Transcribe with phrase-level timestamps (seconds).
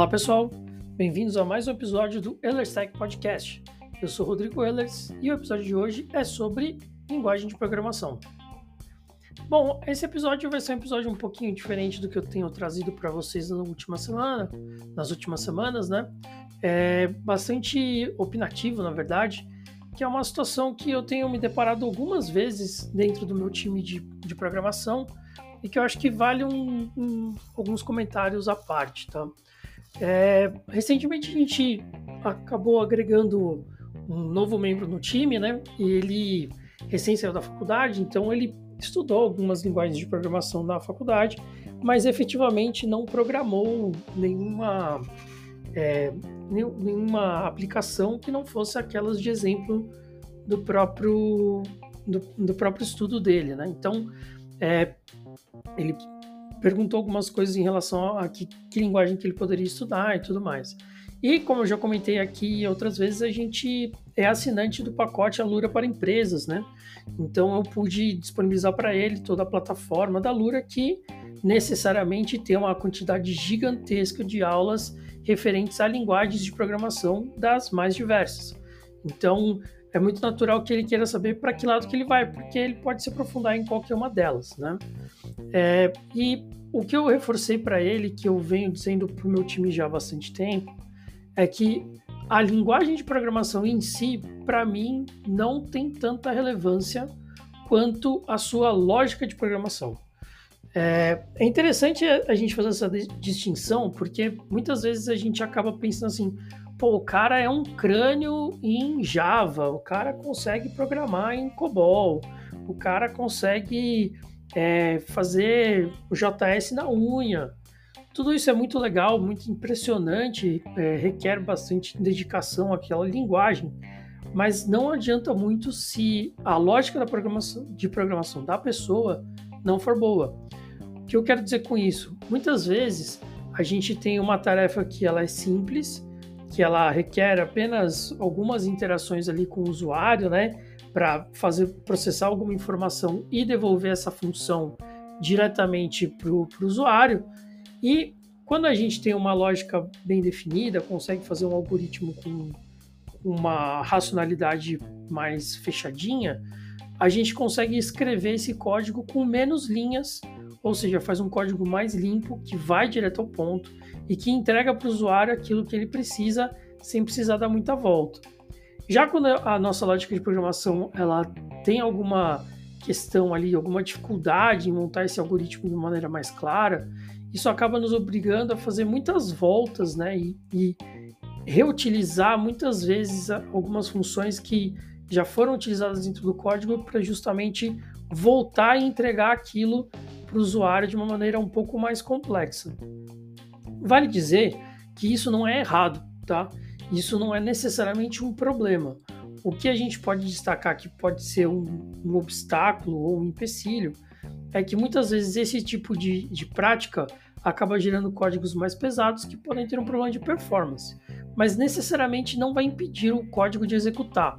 [0.00, 0.50] Olá pessoal,
[0.96, 3.62] bem-vindos a mais um episódio do Ehlers Tech Podcast.
[4.00, 8.18] Eu sou Rodrigo Ehlers e o episódio de hoje é sobre linguagem de programação.
[9.46, 12.92] Bom, esse episódio vai ser um episódio um pouquinho diferente do que eu tenho trazido
[12.92, 14.50] para vocês na última semana,
[14.96, 16.10] nas últimas semanas, né?
[16.62, 19.46] É bastante opinativo, na verdade,
[19.94, 23.82] que é uma situação que eu tenho me deparado algumas vezes dentro do meu time
[23.82, 25.06] de, de programação
[25.62, 29.28] e que eu acho que vale um, um, alguns comentários à parte, tá?
[29.98, 31.82] É, recentemente a gente
[32.22, 33.64] acabou agregando
[34.08, 35.60] um novo membro no time, né?
[35.78, 36.50] Ele
[36.88, 41.36] recém saiu da faculdade, então ele estudou algumas linguagens de programação na faculdade,
[41.82, 45.00] mas efetivamente não programou nenhuma,
[45.74, 46.12] é,
[46.50, 49.88] nenhuma aplicação que não fosse aquelas de exemplo
[50.46, 51.62] do próprio,
[52.06, 53.68] do, do próprio estudo dele, né?
[53.68, 54.10] Então,
[54.60, 54.94] é,
[55.76, 55.94] ele
[56.60, 60.40] perguntou algumas coisas em relação a que, que, linguagem que ele poderia estudar e tudo
[60.40, 60.76] mais.
[61.22, 65.68] E como eu já comentei aqui outras vezes, a gente é assinante do pacote Alura
[65.68, 66.64] para empresas, né?
[67.18, 71.00] Então eu pude disponibilizar para ele toda a plataforma da Alura que
[71.42, 78.58] necessariamente tem uma quantidade gigantesca de aulas referentes a linguagens de programação das mais diversas.
[79.04, 79.60] Então
[79.92, 82.74] é muito natural que ele queira saber para que lado que ele vai, porque ele
[82.74, 84.78] pode se aprofundar em qualquer uma delas, né?
[85.52, 89.44] É, e o que eu reforcei para ele, que eu venho dizendo para o meu
[89.44, 90.74] time já há bastante tempo,
[91.34, 91.84] é que
[92.28, 97.08] a linguagem de programação em si, para mim, não tem tanta relevância
[97.68, 99.98] quanto a sua lógica de programação.
[100.72, 106.06] É, é interessante a gente fazer essa distinção, porque muitas vezes a gente acaba pensando
[106.06, 106.36] assim,
[106.80, 112.22] pô, o cara é um crânio em Java, o cara consegue programar em COBOL,
[112.66, 114.18] o cara consegue
[114.56, 117.50] é, fazer o JS na unha.
[118.14, 123.70] Tudo isso é muito legal, muito impressionante, é, requer bastante dedicação àquela linguagem,
[124.32, 129.22] mas não adianta muito se a lógica da programação, de programação da pessoa
[129.62, 130.34] não for boa.
[131.02, 132.16] O que eu quero dizer com isso?
[132.30, 133.20] Muitas vezes
[133.52, 136.08] a gente tem uma tarefa que ela é simples,
[136.50, 140.60] que ela requer apenas algumas interações ali com o usuário, né,
[140.92, 144.76] para fazer processar alguma informação e devolver essa função
[145.20, 147.24] diretamente para o usuário.
[147.82, 152.50] E quando a gente tem uma lógica bem definida, consegue fazer um algoritmo com
[153.24, 154.78] uma racionalidade
[155.08, 156.42] mais fechadinha,
[156.98, 160.20] a gente consegue escrever esse código com menos linhas,
[160.62, 163.70] ou seja, faz um código mais limpo, que vai direto ao ponto
[164.08, 168.20] e que entrega para o usuário aquilo que ele precisa sem precisar dar muita volta.
[168.88, 171.24] Já quando a nossa lógica de programação ela
[171.64, 172.44] tem alguma
[172.84, 176.88] questão ali, alguma dificuldade em montar esse algoritmo de maneira mais clara,
[177.32, 180.18] isso acaba nos obrigando a fazer muitas voltas, né?
[180.18, 180.76] E, e
[181.46, 184.74] reutilizar muitas vezes algumas funções que
[185.08, 187.76] já foram utilizadas dentro do código para justamente
[188.10, 189.88] voltar e entregar aquilo
[190.30, 192.72] para o usuário de uma maneira um pouco mais complexa.
[193.82, 194.56] Vale dizer
[194.94, 196.48] que isso não é errado, tá?
[196.92, 198.96] Isso não é necessariamente um problema.
[199.42, 201.64] O que a gente pode destacar que pode ser um,
[202.04, 203.92] um obstáculo ou um empecilho
[204.52, 207.06] é que muitas vezes esse tipo de, de prática
[207.42, 210.96] acaba gerando códigos mais pesados que podem ter um problema de performance,
[211.34, 214.38] mas necessariamente não vai impedir o código de executar.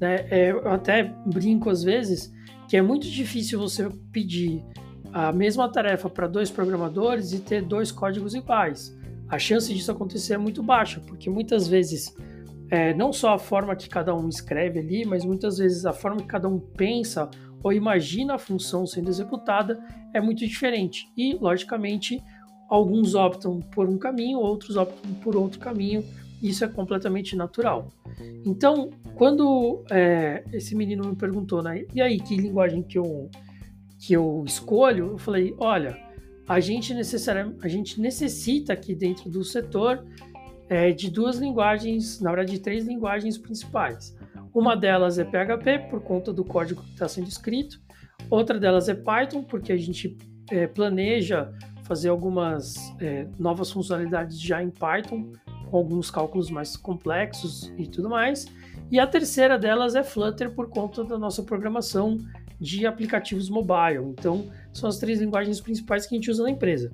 [0.00, 0.26] Né?
[0.30, 2.32] É, eu até brinco às vezes
[2.68, 4.64] que é muito difícil você pedir
[5.12, 8.96] a mesma tarefa para dois programadores e ter dois códigos iguais.
[9.28, 12.14] A chance disso acontecer é muito baixa, porque muitas vezes
[12.70, 16.20] é, não só a forma que cada um escreve ali, mas muitas vezes a forma
[16.20, 17.28] que cada um pensa
[17.62, 19.82] ou imagina a função sendo executada
[20.14, 21.08] é muito diferente.
[21.16, 22.22] E, logicamente,
[22.68, 26.04] alguns optam por um caminho, outros optam por outro caminho.
[26.42, 27.88] Isso é completamente natural.
[28.46, 33.28] Então, quando é, esse menino me perguntou, né, e aí, que linguagem que eu
[34.00, 35.96] que eu escolho, eu falei, olha,
[36.48, 40.04] a gente, a gente necessita aqui dentro do setor
[40.70, 44.16] é, de duas linguagens, na verdade, de três linguagens principais.
[44.54, 47.78] Uma delas é PHP, por conta do código que está sendo escrito.
[48.30, 50.16] Outra delas é Python, porque a gente
[50.50, 51.52] é, planeja
[51.84, 55.32] fazer algumas é, novas funcionalidades já em Python,
[55.70, 58.46] com alguns cálculos mais complexos e tudo mais.
[58.90, 62.18] E a terceira delas é Flutter, por conta da nossa programação
[62.60, 64.04] de aplicativos mobile.
[64.04, 66.92] Então, são as três linguagens principais que a gente usa na empresa.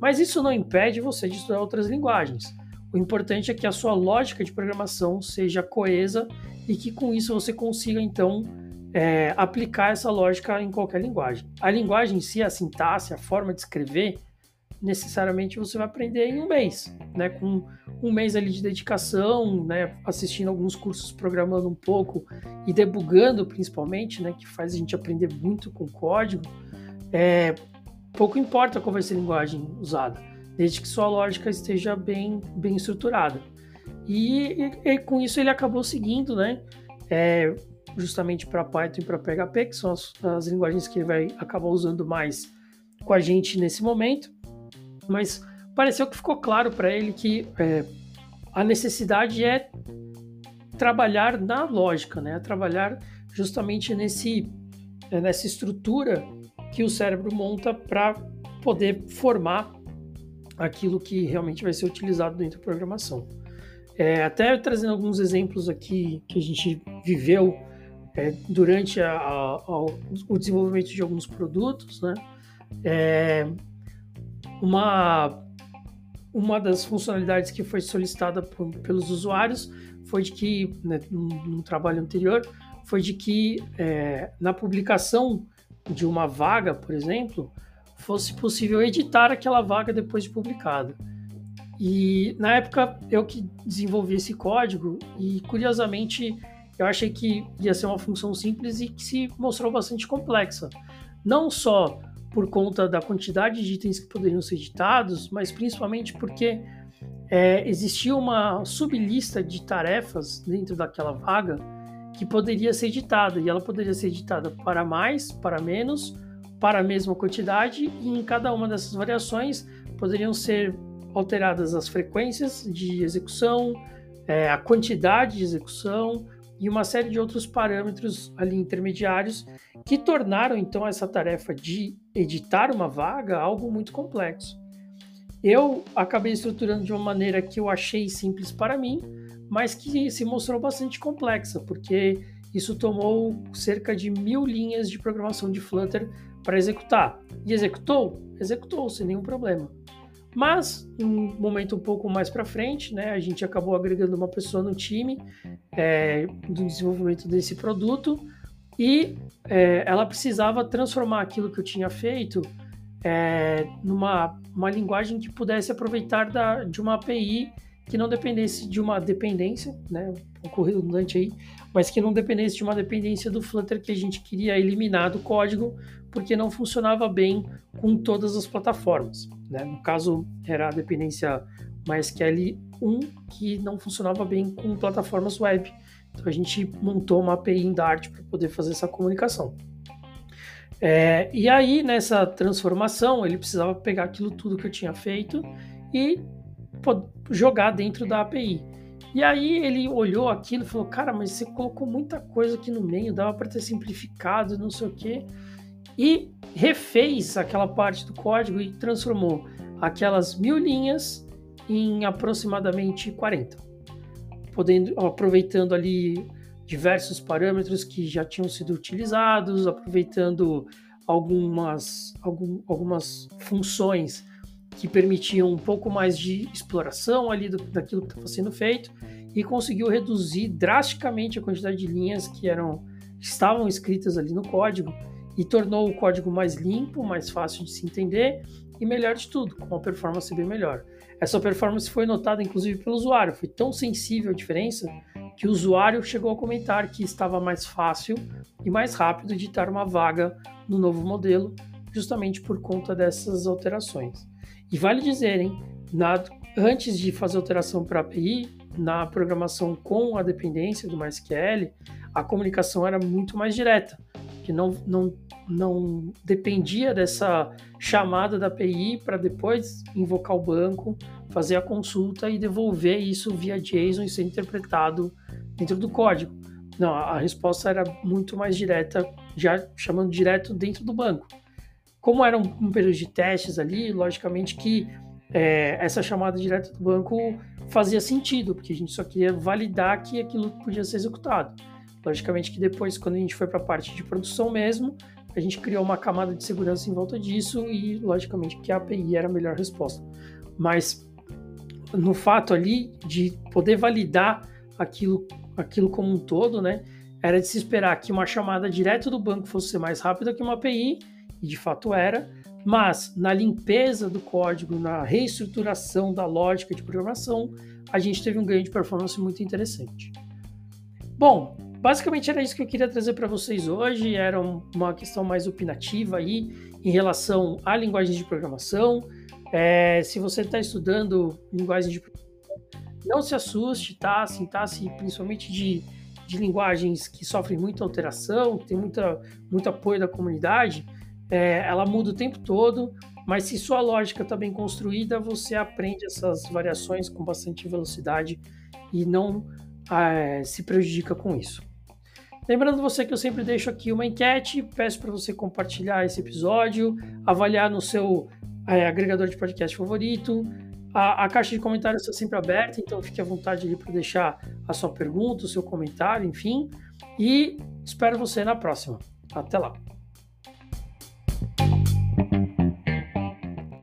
[0.00, 2.44] Mas isso não impede você de estudar outras linguagens.
[2.92, 6.28] O importante é que a sua lógica de programação seja coesa
[6.68, 8.44] e que com isso você consiga então
[8.92, 11.44] é, aplicar essa lógica em qualquer linguagem.
[11.60, 14.18] A linguagem em si, a sintaxe, a forma de escrever,
[14.84, 17.30] necessariamente você vai aprender em um mês, né?
[17.30, 17.64] Com
[18.02, 19.96] um mês ali de dedicação, né?
[20.04, 22.26] Assistindo alguns cursos, programando um pouco
[22.66, 24.34] e debugando principalmente, né?
[24.38, 26.42] Que faz a gente aprender muito com código.
[27.12, 27.54] É,
[28.12, 30.20] pouco importa qual vai ser a linguagem usada,
[30.56, 33.40] desde que sua lógica esteja bem, bem estruturada.
[34.06, 34.52] E,
[34.84, 36.62] e, e com isso ele acabou seguindo, né?
[37.08, 37.54] É,
[37.96, 41.68] justamente para Python e para PHP, que são as, as linguagens que ele vai acabar
[41.68, 42.52] usando mais
[43.04, 44.33] com a gente nesse momento.
[45.08, 47.84] Mas pareceu que ficou claro para ele que é,
[48.52, 49.70] a necessidade é
[50.78, 52.38] trabalhar na lógica, né?
[52.40, 52.98] Trabalhar
[53.32, 54.50] justamente nesse,
[55.10, 56.24] é, nessa estrutura
[56.72, 58.14] que o cérebro monta para
[58.62, 59.72] poder formar
[60.56, 63.28] aquilo que realmente vai ser utilizado dentro da programação.
[63.96, 67.56] É, até trazendo alguns exemplos aqui que a gente viveu
[68.16, 69.84] é, durante a, a,
[70.28, 72.14] o desenvolvimento de alguns produtos, né?
[72.82, 73.46] É,
[74.64, 75.44] uma,
[76.32, 79.70] uma das funcionalidades que foi solicitada por, pelos usuários
[80.06, 82.42] foi de que, né, no, trabalho anterior,
[82.84, 85.46] foi de que é, na publicação
[85.90, 87.52] de uma vaga, por exemplo,
[87.96, 90.96] fosse possível editar aquela vaga depois de publicada.
[91.78, 96.36] E na época eu que desenvolvi esse código e curiosamente
[96.78, 100.70] eu achei que ia ser uma função simples e que se mostrou bastante complexa.
[101.24, 102.00] Não só
[102.34, 106.60] por conta da quantidade de itens que poderiam ser editados, mas principalmente porque
[107.30, 111.56] é, existia uma sublista de tarefas dentro daquela vaga
[112.12, 116.18] que poderia ser editada, e ela poderia ser editada para mais, para menos,
[116.58, 119.66] para a mesma quantidade, e em cada uma dessas variações
[119.96, 120.74] poderiam ser
[121.14, 123.74] alteradas as frequências de execução,
[124.26, 126.26] é, a quantidade de execução
[126.64, 129.44] e uma série de outros parâmetros ali intermediários
[129.84, 134.58] que tornaram então essa tarefa de editar uma vaga algo muito complexo.
[135.42, 139.02] Eu acabei estruturando de uma maneira que eu achei simples para mim,
[139.50, 142.18] mas que se mostrou bastante complexa, porque
[142.54, 146.08] isso tomou cerca de mil linhas de programação de Flutter
[146.42, 147.20] para executar.
[147.44, 148.22] E executou?
[148.40, 149.70] Executou, sem nenhum problema.
[150.34, 154.62] Mas, um momento um pouco mais para frente, né, a gente acabou agregando uma pessoa
[154.62, 155.22] no time
[155.72, 158.18] é, do desenvolvimento desse produto.
[158.78, 159.16] E
[159.48, 162.42] é, ela precisava transformar aquilo que eu tinha feito
[163.04, 167.52] é, numa uma linguagem que pudesse aproveitar da, de uma API
[167.86, 171.32] que não dependesse de uma dependência, né, um pouco redundante aí,
[171.72, 175.18] mas que não dependesse de uma dependência do Flutter que a gente queria eliminar do
[175.18, 175.76] código,
[176.14, 177.44] porque não funcionava bem
[177.78, 179.28] com todas as plataformas.
[179.50, 179.64] Né?
[179.64, 181.42] No caso, era a dependência
[181.88, 183.00] MySQL 1
[183.32, 185.70] que não funcionava bem com plataformas web.
[186.14, 189.56] Então a gente montou uma API em Dart para poder fazer essa comunicação.
[190.80, 195.42] É, e aí, nessa transformação, ele precisava pegar aquilo tudo que eu tinha feito
[195.92, 196.20] e
[197.30, 198.62] jogar dentro da API.
[199.14, 202.80] E aí ele olhou aquilo e falou: Cara, mas você colocou muita coisa aqui no
[202.80, 205.24] meio, dava para ter simplificado, não sei o quê.
[205.98, 209.44] E refez aquela parte do código e transformou
[209.80, 211.26] aquelas mil linhas
[211.68, 213.56] em aproximadamente 40,
[214.52, 216.26] podendo, aproveitando ali
[216.66, 220.66] diversos parâmetros que já tinham sido utilizados, aproveitando
[221.06, 224.24] algumas, algum, algumas funções
[224.76, 228.90] que permitiam um pouco mais de exploração ali do, daquilo que estava sendo feito
[229.34, 232.84] e conseguiu reduzir drasticamente a quantidade de linhas que eram
[233.20, 234.92] estavam escritas ali no código
[235.36, 238.42] e tornou o código mais limpo, mais fácil de se entender
[238.80, 240.84] e melhor de tudo, com uma performance bem melhor.
[241.20, 244.88] Essa performance foi notada inclusive pelo usuário, foi tão sensível a diferença
[245.36, 248.16] que o usuário chegou a comentar que estava mais fácil
[248.64, 250.36] e mais rápido editar uma vaga
[250.68, 251.54] no novo modelo,
[251.92, 254.26] justamente por conta dessas alterações.
[254.70, 255.62] E vale dizer, hein,
[255.92, 256.22] na,
[256.56, 261.72] antes de fazer alteração para a API, na programação com a dependência do MySQL,
[262.12, 263.98] a comunicação era muito mais direta,
[264.44, 265.14] que não, não,
[265.48, 270.96] não dependia dessa chamada da API para depois invocar o banco,
[271.30, 275.12] fazer a consulta e devolver isso via JSON e ser interpretado
[275.56, 276.32] dentro do código.
[276.78, 281.26] Não, a resposta era muito mais direta, já chamando direto dentro do banco.
[282.00, 284.86] Como era um, um período de testes ali, logicamente que
[285.32, 287.16] é, essa chamada direta do banco
[287.68, 291.54] fazia sentido, porque a gente só queria validar que aquilo podia ser executado.
[292.04, 294.96] Logicamente que depois, quando a gente foi para a parte de produção mesmo,
[295.34, 299.16] a gente criou uma camada de segurança em volta disso e, logicamente, que a API
[299.16, 300.04] era a melhor resposta.
[300.56, 301.08] Mas
[301.92, 306.84] no fato ali de poder validar aquilo, aquilo como um todo, né,
[307.22, 310.54] era de se esperar que uma chamada direto do banco fosse mais rápida que uma
[310.54, 310.98] API
[311.42, 312.30] e de fato era,
[312.64, 317.52] Mas na limpeza do código, na reestruturação da lógica de programação,
[317.92, 320.10] a gente teve um ganho de performance muito interessante.
[321.18, 324.14] Bom, basicamente era isso que eu queria trazer para vocês hoje.
[324.14, 329.06] Era uma questão mais opinativa aí em relação à linguagem de programação.
[329.52, 332.24] É, se você está estudando linguagem de programação,
[333.04, 334.26] não se assuste, tá?
[334.26, 335.82] Sintaxe, principalmente de,
[336.26, 339.20] de linguagens que sofrem muita alteração, que tem muita,
[339.52, 340.86] muito apoio da comunidade,
[341.30, 342.94] é, ela muda o tempo todo,
[343.26, 348.40] mas se sua lógica está bem construída, você aprende essas variações com bastante velocidade
[348.90, 349.46] e não
[349.90, 351.60] é, se prejudica com isso.
[352.48, 356.96] Lembrando você que eu sempre deixo aqui uma enquete, peço para você compartilhar esse episódio,
[357.24, 358.28] avaliar no seu
[358.68, 360.44] é, agregador de podcast favorito.
[360.92, 364.38] A, a caixa de comentários está sempre aberta, então fique à vontade ali para deixar
[364.68, 366.70] a sua pergunta, o seu comentário, enfim.
[367.18, 368.98] E espero você na próxima.
[369.34, 369.93] Até lá!